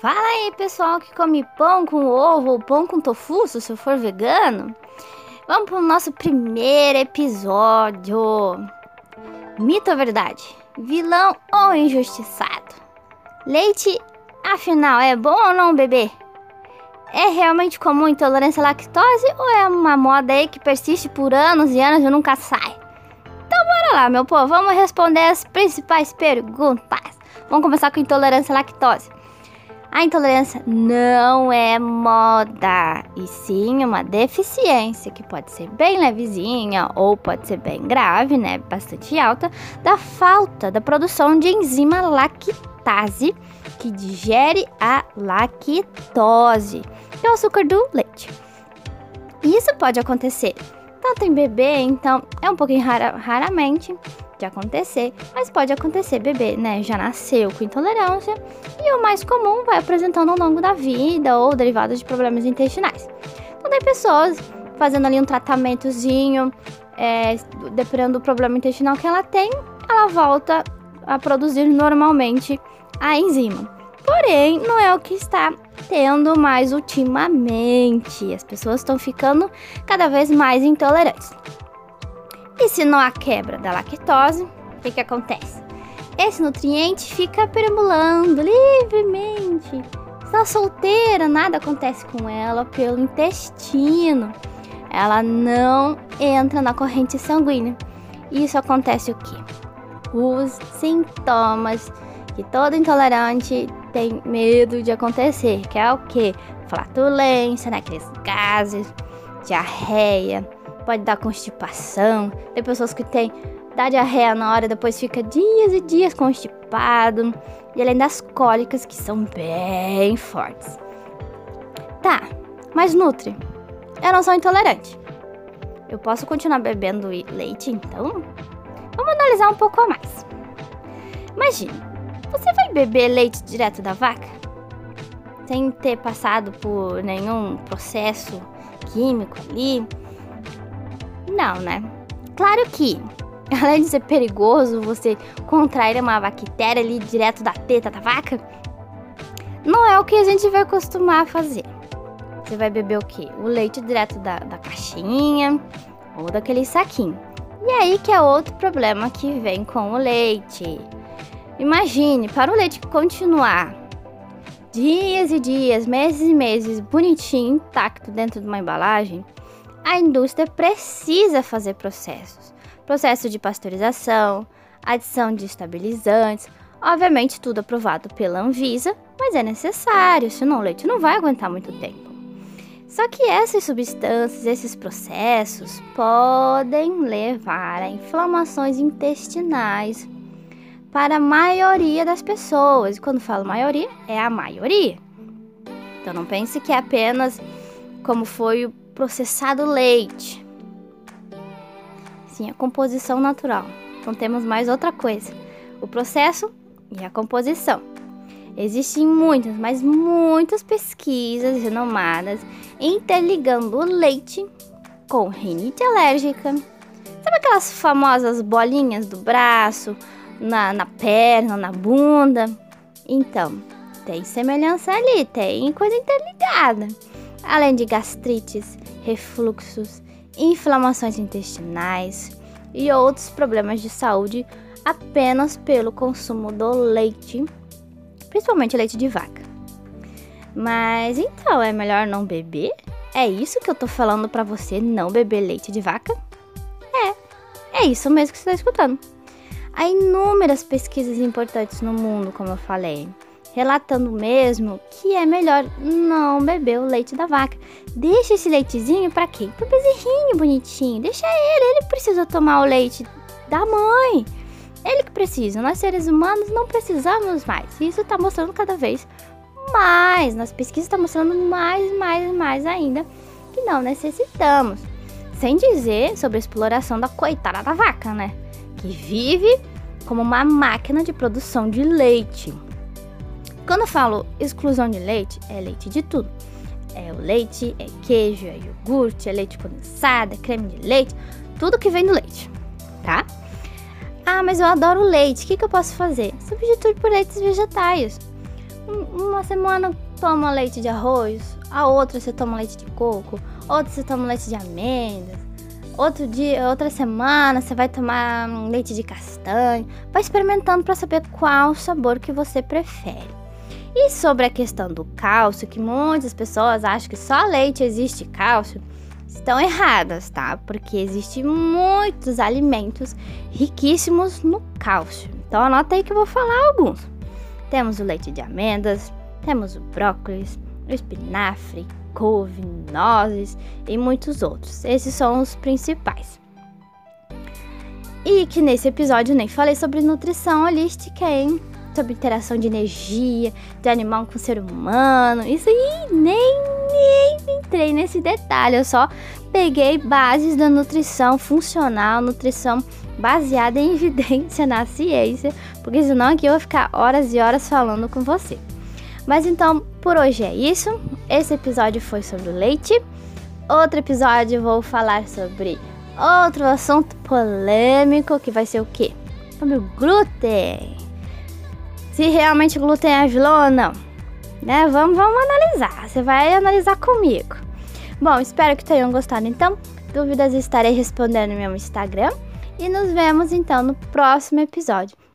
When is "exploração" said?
276.38-277.00